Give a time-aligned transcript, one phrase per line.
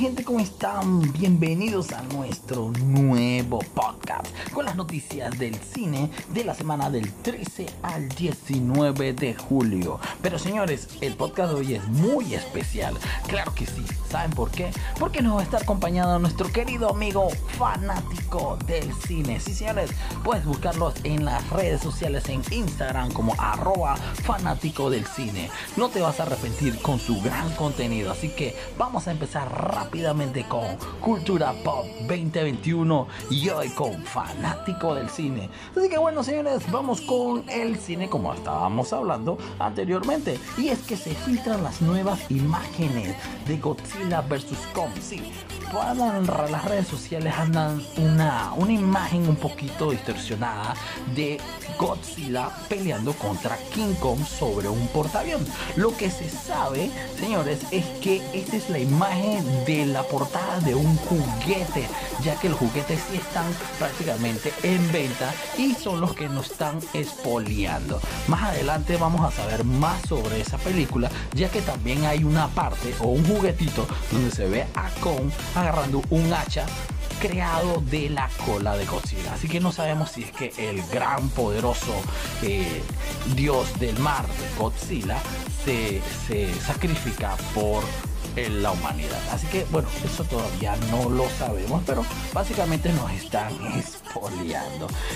[0.00, 1.12] Gente, ¿cómo están?
[1.12, 7.66] Bienvenidos a nuestro nuevo podcast con las noticias del cine de la semana del 13
[7.82, 10.00] al 19 de julio.
[10.22, 12.96] Pero señores, el podcast de hoy es muy especial.
[13.26, 13.84] Claro que sí.
[14.10, 14.72] ¿Saben por qué?
[14.98, 19.38] Porque nos va a estar acompañando nuestro querido amigo fanático del cine.
[19.38, 19.90] Sí, señores,
[20.24, 25.48] puedes buscarlos en las redes sociales en Instagram como arroba fanático del cine.
[25.76, 28.10] No te vas a arrepentir con su gran contenido.
[28.10, 29.48] Así que vamos a empezar
[29.90, 35.50] rápidamente con Cultura Pop 2021 y hoy con fanático del cine.
[35.76, 40.38] Así que bueno, señores, vamos con el cine como estábamos hablando anteriormente.
[40.56, 43.16] Y es que se filtran las nuevas imágenes
[43.48, 44.68] de Godzilla vs.
[44.74, 44.92] Kong.
[45.00, 45.20] Sí,
[45.72, 50.74] en las redes sociales andan una, una imagen un poquito distorsionada
[51.14, 51.40] de
[51.78, 55.46] Godzilla peleando contra King Kong sobre un portaavión.
[55.76, 60.74] Lo que se sabe, señores, es que esta es la imagen de la portada de
[60.74, 61.86] un juguete,
[62.22, 63.46] ya que los juguetes sí están
[63.78, 68.00] prácticamente en venta y son los que nos están espoliando.
[68.26, 72.92] Más adelante vamos a saber más sobre esa película, ya que también hay una parte
[73.00, 75.30] o un juguetito donde se ve a Kong
[75.60, 76.66] agarrando un hacha
[77.20, 79.34] creado de la cola de Godzilla.
[79.34, 81.94] Así que no sabemos si es que el gran poderoso
[82.42, 82.82] eh,
[83.36, 84.24] dios del mar,
[84.58, 85.18] Godzilla,
[85.64, 86.00] se,
[86.60, 87.84] sacrifica por
[88.36, 89.20] en la humanidad.
[89.32, 93.52] Así que bueno, eso todavía no lo sabemos, pero básicamente nos están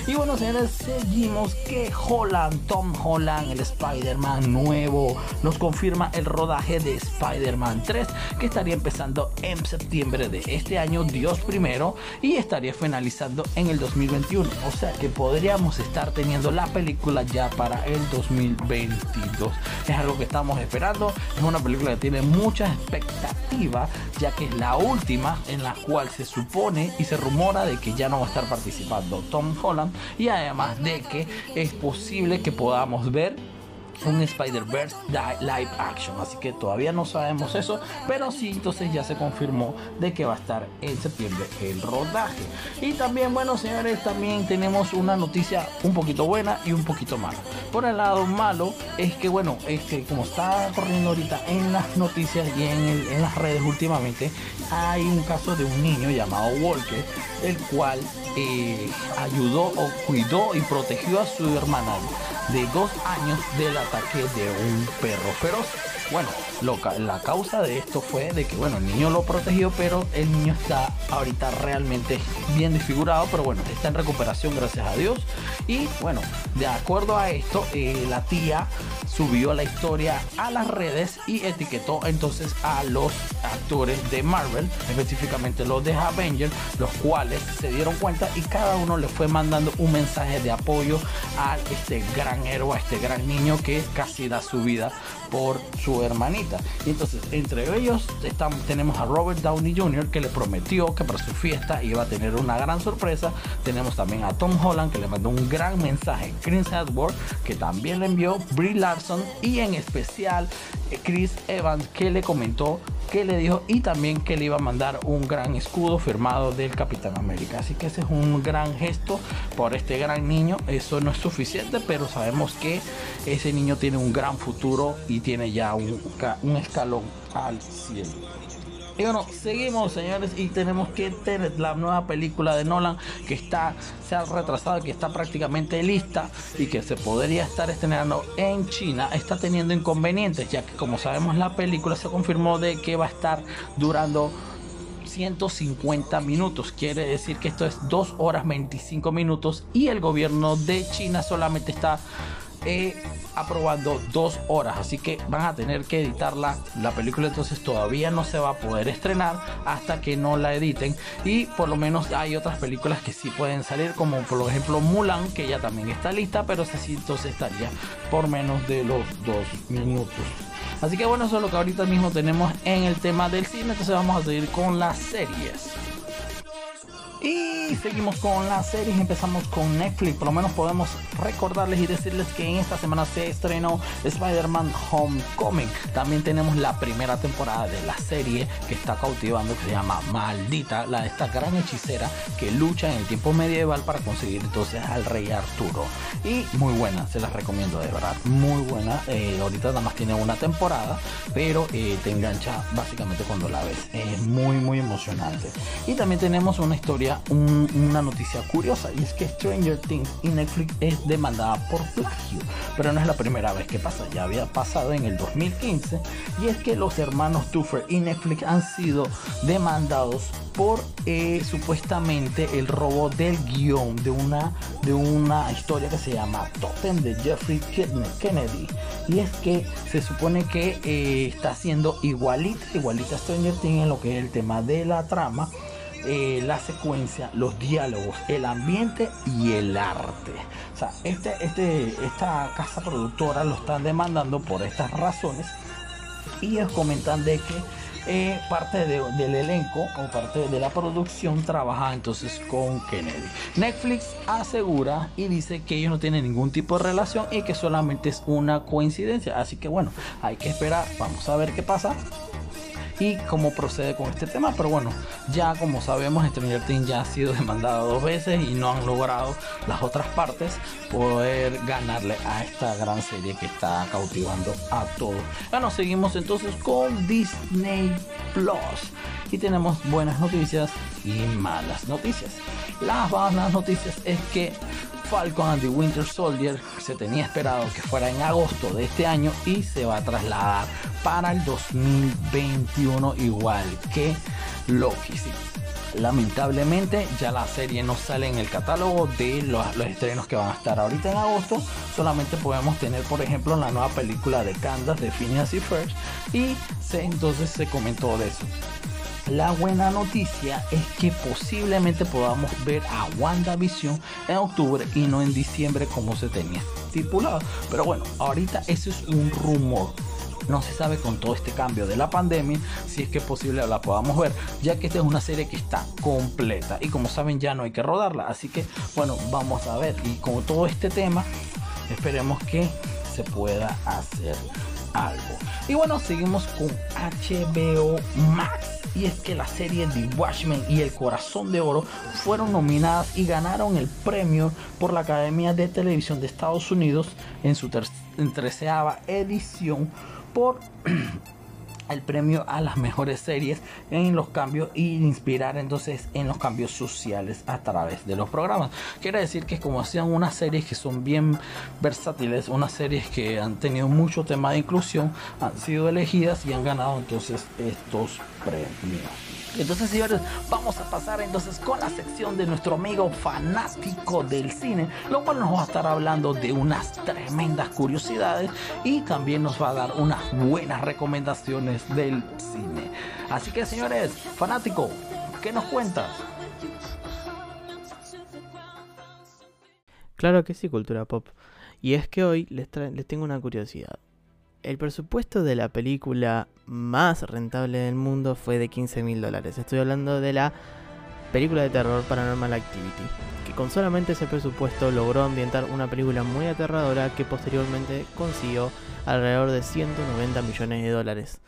[0.06, 6.78] Y bueno, señores, seguimos que Holland, Tom Holland, el Spider-Man nuevo, nos confirma el rodaje
[6.78, 8.06] de Spider-Man 3
[8.38, 13.78] que estaría empezando en septiembre de este año, Dios primero, y estaría finalizando en el
[13.78, 14.48] 2021.
[14.68, 19.52] O sea que podríamos estar teniendo la película ya para el 2022.
[19.88, 21.12] Es algo que estamos esperando.
[21.36, 23.90] Es una película que tiene muchas expectativas
[24.20, 27.92] ya que es la última en la cual se supone y se rumora de que
[27.94, 28.83] ya no va a estar participando
[29.30, 33.36] Tom Holland y además de que es posible que podamos ver
[34.04, 34.96] un Spider-Verse
[35.40, 36.16] live action.
[36.20, 40.34] Así que todavía no sabemos eso, pero sí, entonces ya se confirmó de que va
[40.34, 42.42] a estar en septiembre el rodaje.
[42.80, 47.38] Y también, bueno, señores, también tenemos una noticia un poquito buena y un poquito mala.
[47.72, 51.96] Por el lado malo es que, bueno, es que como está corriendo ahorita en las
[51.96, 54.30] noticias y en, las redes últimamente,
[54.70, 57.04] hay un caso de un niño llamado Walker,
[57.42, 58.00] el cual
[58.36, 61.94] eh, ayudó o cuidó y protegió a su hermana
[62.48, 65.66] de dos años del ataque de un perro feroz.
[66.10, 66.28] Bueno,
[66.98, 70.52] la causa de esto fue de que, bueno, el niño lo protegió, pero el niño
[70.52, 72.18] está ahorita realmente
[72.56, 75.20] bien desfigurado, pero bueno, está en recuperación, gracias a Dios.
[75.66, 76.20] Y bueno,
[76.56, 78.66] de acuerdo a esto, eh, la tía
[79.06, 83.12] subió la historia a las redes y etiquetó entonces a los
[83.42, 88.96] actores de Marvel, específicamente los de Avengers, los cuales se dieron cuenta y cada uno
[88.96, 90.98] le fue mandando un mensaje de apoyo
[91.38, 94.92] a este gran héroe, a este gran niño que casi da su vida
[95.30, 96.58] por su hermanita.
[96.86, 100.10] Y entonces, entre ellos estamos, tenemos a Robert Downey Jr.
[100.10, 103.32] que le prometió que para su fiesta iba a tener una gran sorpresa.
[103.62, 106.32] Tenemos también a Tom Holland que le mandó un gran mensaje.
[106.42, 108.38] Chris Edward que también le envió.
[108.52, 110.48] Brie Larson y en especial
[110.90, 114.60] eh, Chris Evans que le comentó que le dijo y también que le iba a
[114.60, 117.58] mandar un gran escudo firmado del Capitán América.
[117.58, 119.20] Así que ese es un gran gesto
[119.56, 120.56] por este gran niño.
[120.66, 122.80] Eso no es suficiente, pero sabemos que
[123.26, 126.00] ese niño tiene un gran futuro y tiene ya un,
[126.42, 127.02] un escalón
[127.34, 128.10] al cielo.
[128.96, 132.96] Y bueno, seguimos señores y tenemos que tener la nueva película de Nolan
[133.26, 133.74] que está,
[134.08, 139.08] se ha retrasado, que está prácticamente lista y que se podría estar estrenando en China,
[139.12, 143.08] está teniendo inconvenientes, ya que como sabemos la película se confirmó de que va a
[143.08, 143.42] estar
[143.76, 144.30] durando
[145.06, 146.72] 150 minutos.
[146.72, 151.72] Quiere decir que esto es 2 horas 25 minutos y el gobierno de China solamente
[151.72, 151.98] está
[152.64, 152.94] eh,
[153.34, 154.76] aprobando dos horas.
[154.78, 156.56] Así que van a tener que editarla.
[156.80, 160.96] La película entonces todavía no se va a poder estrenar hasta que no la editen.
[161.24, 165.30] Y por lo menos hay otras películas que sí pueden salir, como por ejemplo Mulan,
[165.32, 167.70] que ya también está lista, pero ese sí entonces estaría
[168.10, 170.14] por menos de los dos minutos.
[170.80, 173.70] Así que bueno, eso es lo que ahorita mismo tenemos en el tema del cine.
[173.70, 175.93] Entonces vamos a seguir con las series.
[177.24, 182.26] Y seguimos con las series, empezamos con Netflix, por lo menos podemos recordarles y decirles
[182.36, 185.68] que en esta semana se estrenó Spider-Man Homecoming.
[185.94, 190.84] También tenemos la primera temporada de la serie que está cautivando, que se llama Maldita,
[190.86, 195.06] la de esta gran hechicera que lucha en el tiempo medieval para conseguir entonces al
[195.06, 195.86] rey Arturo.
[196.24, 199.02] Y muy buena, se las recomiendo de verdad, muy buena.
[199.06, 200.98] Eh, ahorita nada más tiene una temporada,
[201.32, 203.78] pero eh, te engancha básicamente cuando la ves.
[203.94, 205.50] Es muy, muy emocionante.
[205.86, 210.74] Y también tenemos una historia una noticia curiosa y es que Stranger Things y Netflix
[210.80, 212.38] es demandada por plagio,
[212.76, 216.00] pero no es la primera vez que pasa, ya había pasado en el 2015
[216.42, 219.06] y es que los hermanos Tuffer y Netflix han sido
[219.42, 224.52] demandados por eh, supuestamente el robo del guion de una,
[224.82, 227.60] de una historia que se llama Totem de Jeffrey
[228.20, 228.66] Kennedy.
[229.08, 234.00] Y es que se supone que eh, está haciendo igualita, igualita Stranger Things en lo
[234.00, 235.50] que es el tema de la trama
[236.06, 240.32] eh, la secuencia, los diálogos, el ambiente y el arte.
[240.74, 245.46] O sea, este, este, esta casa productora lo están demandando por estas razones
[246.40, 247.38] y ellos comentan que
[248.06, 253.24] eh, parte del elenco o parte de la producción trabaja entonces con Kennedy.
[253.56, 258.10] Netflix asegura y dice que ellos no tienen ningún tipo de relación y que solamente
[258.10, 259.40] es una coincidencia.
[259.40, 259.90] Así que bueno,
[260.20, 261.96] hay que esperar, vamos a ver qué pasa
[263.00, 264.52] y cómo procede con este tema.
[264.56, 264.90] Pero bueno,
[265.32, 269.34] ya como sabemos, Stranger Things ya ha sido demandado dos veces y no han logrado
[269.66, 270.52] las otras partes
[270.90, 275.22] poder ganarle a esta gran serie que está cautivando a todos.
[275.50, 277.94] Bueno, seguimos entonces con Disney
[278.32, 278.54] Plus
[279.30, 280.70] y tenemos buenas noticias
[281.04, 282.32] y malas noticias.
[282.80, 284.52] Las malas noticias es que
[285.04, 289.32] Falcon and the Winter Soldier se tenía esperado que fuera en agosto de este año
[289.46, 290.66] y se va a trasladar
[291.02, 294.14] para el 2021 igual que
[294.66, 295.14] Loki.
[295.98, 300.54] Lamentablemente ya la serie no sale en el catálogo de los, estrenos que van a
[300.54, 301.62] estar ahorita en agosto.
[301.94, 305.96] Solamente podemos tener por ejemplo la nueva película de Candace de Phineas y First
[306.32, 306.56] y
[306.92, 308.44] entonces se comentó de eso.
[309.30, 313.98] La buena noticia es que posiblemente podamos ver a WandaVision
[314.28, 317.40] en octubre y no en diciembre como se tenía estipulado.
[317.70, 319.94] Pero bueno, ahorita eso es un rumor.
[320.46, 323.66] No se sabe con todo este cambio de la pandemia si es que es posible
[323.66, 324.30] la podamos ver,
[324.62, 327.70] ya que esta es una serie que está completa y como saben ya no hay
[327.70, 328.26] que rodarla.
[328.26, 329.96] Así que bueno, vamos a ver.
[330.04, 331.24] Y con todo este tema,
[331.90, 332.68] esperemos que
[333.14, 334.36] se pueda hacer
[334.94, 335.38] algo.
[335.68, 337.96] Y bueno, seguimos con HBO
[338.34, 343.16] Max y es que la serie The Watchmen y El Corazón de Oro fueron nominadas
[343.18, 347.08] y ganaron el premio por la Academia de Televisión de Estados Unidos
[347.42, 347.68] en su
[348.34, 349.90] treceava edición
[350.32, 350.60] por
[351.88, 353.60] el premio a las mejores series
[353.90, 358.70] en los cambios y inspirar entonces en los cambios sociales a través de los programas.
[359.00, 361.38] Quiere decir que como hacían unas series que son bien
[361.80, 366.64] versátiles, unas series que han tenido mucho tema de inclusión, han sido elegidas y han
[366.64, 369.23] ganado entonces estos premios.
[369.56, 370.20] Entonces, señores,
[370.50, 375.38] vamos a pasar entonces con la sección de nuestro amigo fanático del cine, lo cual
[375.38, 378.50] nos va a estar hablando de unas tremendas curiosidades
[378.82, 382.90] y también nos va a dar unas buenas recomendaciones del cine.
[383.30, 384.90] Así que, señores, fanático,
[385.40, 386.10] ¿qué nos cuentas?
[390.16, 391.28] Claro que sí, cultura pop.
[391.80, 393.98] Y es que hoy les, les tengo una curiosidad
[394.64, 399.58] el presupuesto de la película más rentable del mundo fue de 15 mil dólares.
[399.58, 400.52] Estoy hablando de la
[401.32, 403.02] película de terror Paranormal Activity,
[403.46, 408.70] que con solamente ese presupuesto logró ambientar una película muy aterradora que posteriormente consiguió
[409.04, 411.40] alrededor de 190 millones de dólares,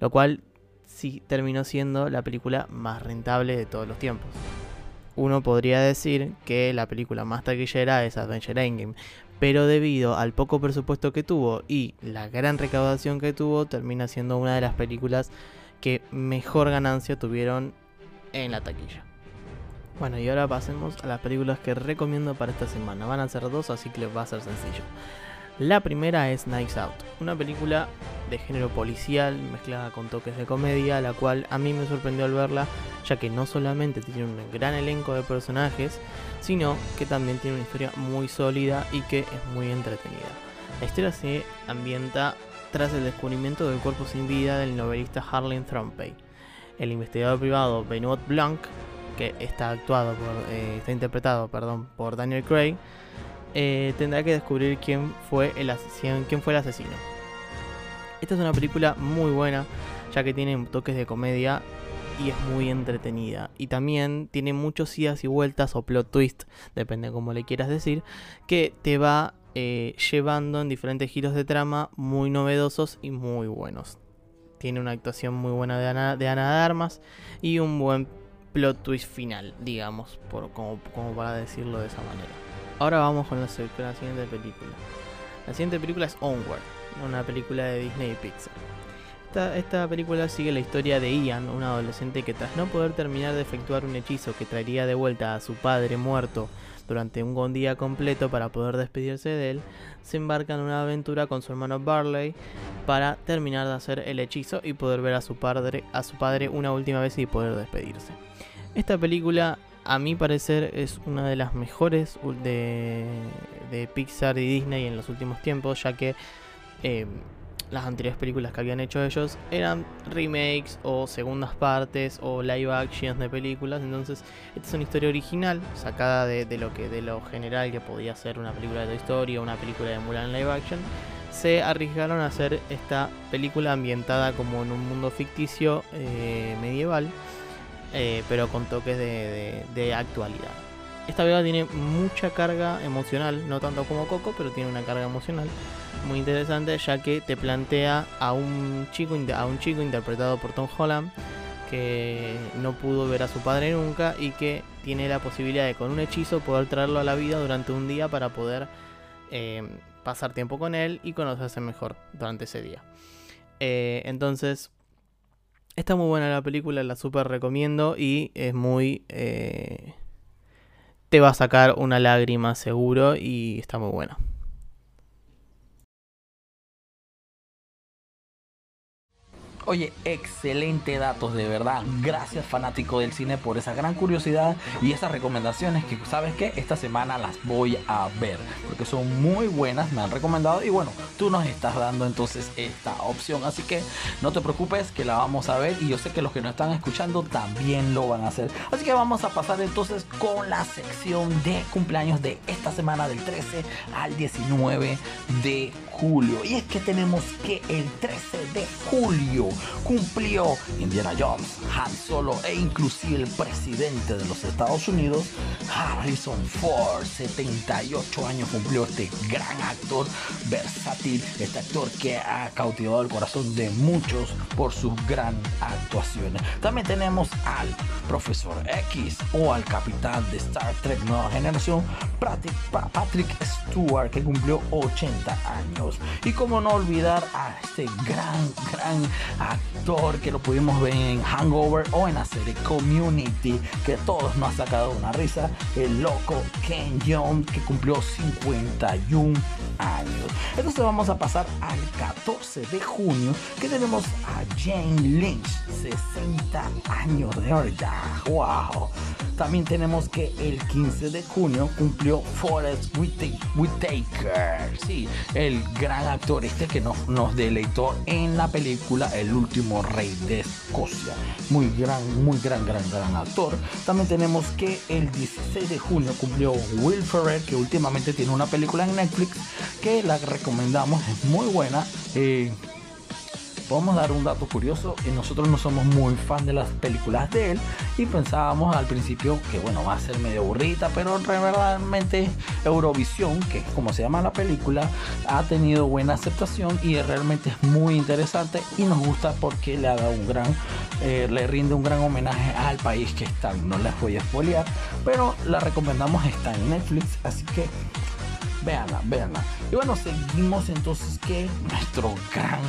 [0.00, 0.42] lo cual
[0.86, 4.30] sí terminó siendo la película más rentable de todos los tiempos.
[5.16, 8.94] Uno podría decir que la película más taquillera es Adventure Endgame,
[9.38, 14.38] pero debido al poco presupuesto que tuvo y la gran recaudación que tuvo, termina siendo
[14.38, 15.30] una de las películas
[15.80, 17.74] que mejor ganancia tuvieron
[18.32, 19.04] en la taquilla.
[19.98, 23.06] Bueno, y ahora pasemos a las películas que recomiendo para esta semana.
[23.06, 24.84] Van a ser dos, así que va a ser sencillo.
[25.58, 27.88] La primera es Nights Out, una película
[28.28, 32.34] de género policial mezclada con toques de comedia, la cual a mí me sorprendió al
[32.34, 32.66] verla,
[33.06, 35.98] ya que no solamente tiene un gran elenco de personajes,
[36.42, 40.28] sino que también tiene una historia muy sólida y que es muy entretenida.
[40.78, 42.34] La historia se ambienta
[42.70, 46.14] tras el descubrimiento del cuerpo sin vida del novelista Harlan Thrompey.
[46.78, 48.60] El investigador privado Benoit Blanc,
[49.16, 50.14] que está actuado
[50.50, 52.76] eh, está interpretado, perdón, por Daniel Craig,
[53.58, 55.72] eh, tendrá que descubrir quién fue el
[56.28, 56.90] quién fue el asesino.
[58.20, 59.64] Esta es una película muy buena,
[60.14, 61.62] ya que tiene toques de comedia
[62.22, 63.50] y es muy entretenida.
[63.56, 66.42] Y también tiene muchos idas y vueltas o plot twist,
[66.74, 68.02] depende como le quieras decir,
[68.46, 73.96] que te va eh, llevando en diferentes giros de trama muy novedosos y muy buenos.
[74.58, 77.00] Tiene una actuación muy buena de Ana de, Ana Armas
[77.40, 78.06] y un buen
[78.52, 82.32] plot twist final, digamos, por, como, como para decirlo de esa manera.
[82.78, 84.70] Ahora vamos con la, con la siguiente película.
[85.46, 86.60] La siguiente película es Onward,
[87.04, 88.52] una película de Disney y Pixar.
[89.54, 93.42] Esta, película sigue la historia de Ian, un adolescente que tras no poder terminar de
[93.42, 96.48] efectuar un hechizo que traería de vuelta a su padre muerto
[96.88, 99.60] durante un día completo para poder despedirse de él,
[100.02, 102.34] se embarca en una aventura con su hermano Barley
[102.86, 106.48] para terminar de hacer el hechizo y poder ver a su padre, a su padre
[106.48, 108.12] una última vez y poder despedirse.
[108.74, 113.06] Esta película, a mi parecer, es una de las mejores de,
[113.94, 116.14] Pixar y Disney en los últimos tiempos, ya que
[116.82, 117.06] eh,
[117.70, 123.18] las anteriores películas que habían hecho ellos eran remakes o segundas partes o live actions
[123.18, 123.82] de películas.
[123.82, 124.22] Entonces,
[124.54, 128.38] esta es una historia original, sacada de, lo que de lo general que podía ser
[128.38, 130.80] una película de Toy Story o una película de Mulan live action.
[131.30, 137.10] Se arriesgaron a hacer esta película ambientada como en un mundo ficticio eh, medieval,
[137.92, 140.66] eh, pero con toques de actualidad.
[141.08, 145.48] Esta película tiene mucha carga emocional, no tanto como Coco, pero tiene una carga emocional
[146.06, 150.68] muy interesante ya que te plantea a un chico a un chico interpretado por Tom
[150.76, 151.10] Holland
[151.70, 155.90] que no pudo ver a su padre nunca y que tiene la posibilidad de con
[155.90, 158.68] un hechizo poder traerlo a la vida durante un día para poder
[159.32, 159.66] eh,
[160.04, 162.82] pasar tiempo con él y conocerse mejor durante ese día.
[163.58, 164.70] Eh, entonces,
[165.76, 169.04] está muy buena la película, la super recomiendo y es muy...
[169.08, 169.94] Eh,
[171.08, 174.18] te va a sacar una lágrima seguro y está muy buena.
[179.68, 181.82] Oye, excelente datos, de verdad.
[182.00, 186.52] Gracias fanático del cine por esa gran curiosidad y esas recomendaciones que, ¿sabes qué?
[186.54, 190.92] Esta semana las voy a ver porque son muy buenas, me han recomendado y bueno,
[191.18, 193.42] tú nos estás dando entonces esta opción.
[193.42, 193.82] Así que
[194.22, 196.52] no te preocupes que la vamos a ver y yo sé que los que nos
[196.52, 198.52] están escuchando también lo van a hacer.
[198.70, 203.18] Así que vamos a pasar entonces con la sección de cumpleaños de esta semana del
[203.18, 203.64] 13
[203.96, 204.96] al 19
[205.42, 206.44] de julio.
[206.44, 209.48] Y es que tenemos que el 13 de julio
[209.84, 215.24] cumplió Indiana Jones, Han Solo e inclusive el presidente de los Estados Unidos,
[215.74, 220.06] Harrison Ford, 78 años cumplió este gran actor
[220.48, 226.42] versátil, este actor que ha cautivado el corazón de muchos por sus gran actuaciones.
[226.60, 227.68] También tenemos al
[228.08, 228.54] profesor
[228.90, 231.82] X o al capitán de Star Trek Nueva Generación,
[232.92, 235.98] Patrick Stewart, que cumplió 80 años.
[236.24, 239.02] Y como no olvidar a este gran, gran
[239.46, 244.50] actor que lo pudimos ver en Hangover o en la serie Community, que todos nos
[244.50, 249.38] ha sacado una risa, el loco Ken Young, que cumplió 51
[249.78, 250.26] años.
[250.56, 257.34] Entonces vamos a pasar al 14 de junio, que tenemos a Jane Lynch, 60 años
[257.36, 258.02] de verdad.
[258.28, 258.88] ¡Wow!
[259.36, 266.66] También tenemos que el 15 de junio cumplió Forrest Whitaker, sí, el gran actor este
[266.66, 266.96] que nos,
[267.36, 271.12] deleitó en la película El último rey de Escocia.
[271.50, 273.54] Muy gran, muy gran, gran, gran actor.
[273.84, 278.84] También tenemos que el 16 de junio cumplió Will Ferrer, que últimamente tiene una película
[278.84, 279.36] en Netflix
[279.82, 281.86] que la recomendamos, es muy buena.
[282.14, 282.50] Eh,
[283.68, 287.52] podemos dar un dato curioso, y nosotros no somos muy fan de las películas de
[287.52, 287.60] él
[287.98, 292.28] y pensábamos al principio que bueno, va a ser medio burrita, pero realmente
[292.64, 294.88] Eurovisión, que como se llama la película,
[295.28, 300.08] ha tenido buena aceptación y realmente es muy interesante y nos gusta porque le haga
[300.08, 300.54] un gran,
[301.02, 304.64] eh, le rinde un gran homenaje al país que está, no les voy a spoilear,
[305.04, 307.66] pero la recomendamos, está en Netflix, así que
[308.66, 309.44] Veanla, veanla.
[309.70, 312.60] Y bueno, seguimos entonces que nuestro gran,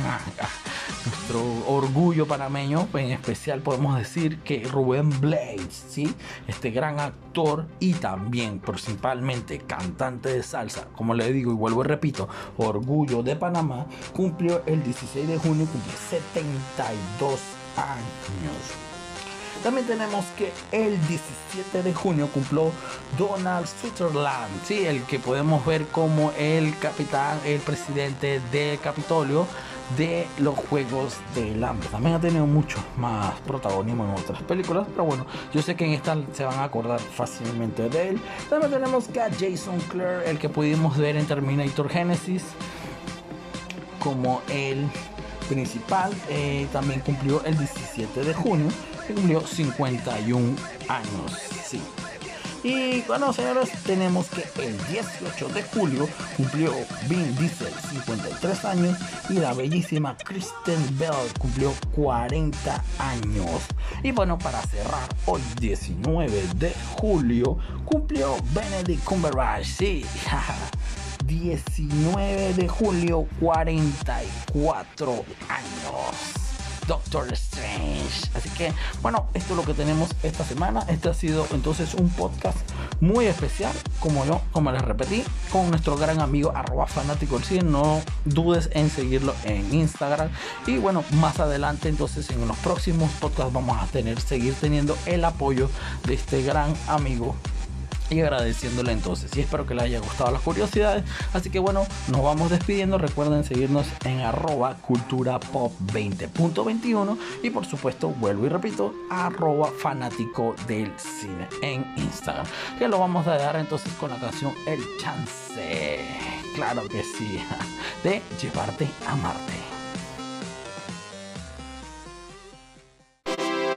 [1.06, 6.14] nuestro orgullo panameño, en especial podemos decir que Rubén Blades, ¿sí?
[6.46, 11.86] Este gran actor y también principalmente cantante de salsa, como le digo y vuelvo y
[11.86, 17.40] repito, orgullo de Panamá, cumplió el 16 de junio, cumplió 72
[17.76, 18.88] años.
[19.62, 22.70] También tenemos que el 17 de junio cumplió
[23.18, 24.86] Donald Sutherland, ¿sí?
[24.86, 29.46] el que podemos ver como el capitán, el presidente del Capitolio
[29.96, 31.88] de los Juegos del Hambre.
[31.88, 35.92] También ha tenido mucho más protagonismo en otras películas, pero bueno, yo sé que en
[35.92, 38.20] esta se van a acordar fácilmente de él.
[38.50, 42.44] También tenemos que a Jason Clare, el que pudimos ver en Terminator Genesis,
[43.98, 44.86] como el
[45.48, 48.68] principal, eh, también cumplió el 17 de junio
[49.06, 50.56] que cumplió 51
[50.88, 51.32] años.
[51.64, 51.80] Sí.
[52.64, 56.72] Y bueno, señores, tenemos que el 18 de julio cumplió
[57.08, 58.98] Vin Diesel 53 años
[59.30, 63.62] y la bellísima Kristen Bell cumplió 40 años.
[64.02, 69.64] Y bueno, para cerrar, hoy 19 de julio cumplió Benedict Cumberbatch.
[69.64, 70.04] Sí,
[71.24, 76.37] 19 de julio, 44 años.
[76.88, 78.28] Doctor Strange.
[78.34, 80.84] Así que, bueno, esto es lo que tenemos esta semana.
[80.88, 82.58] Este ha sido entonces un podcast
[83.00, 87.38] muy especial, como yo, como les repetí, con nuestro gran amigo arroba fanático.
[87.64, 90.30] No dudes en seguirlo en Instagram.
[90.66, 95.24] Y bueno, más adelante, entonces en los próximos podcasts vamos a tener, seguir teniendo el
[95.24, 95.70] apoyo
[96.06, 97.36] de este gran amigo
[98.10, 99.34] y agradeciéndole entonces.
[99.36, 101.04] Y espero que les haya gustado las curiosidades.
[101.32, 102.98] Así que bueno, nos vamos despidiendo.
[102.98, 110.54] Recuerden seguirnos en arroba cultura pop 20.21 y por supuesto, vuelvo y repito, arroba fanático
[110.66, 112.46] del cine en Instagram.
[112.78, 115.98] Que lo vamos a dar entonces con la canción El Chance.
[116.54, 117.40] Claro que sí,
[118.02, 119.77] de llevarte a Marte.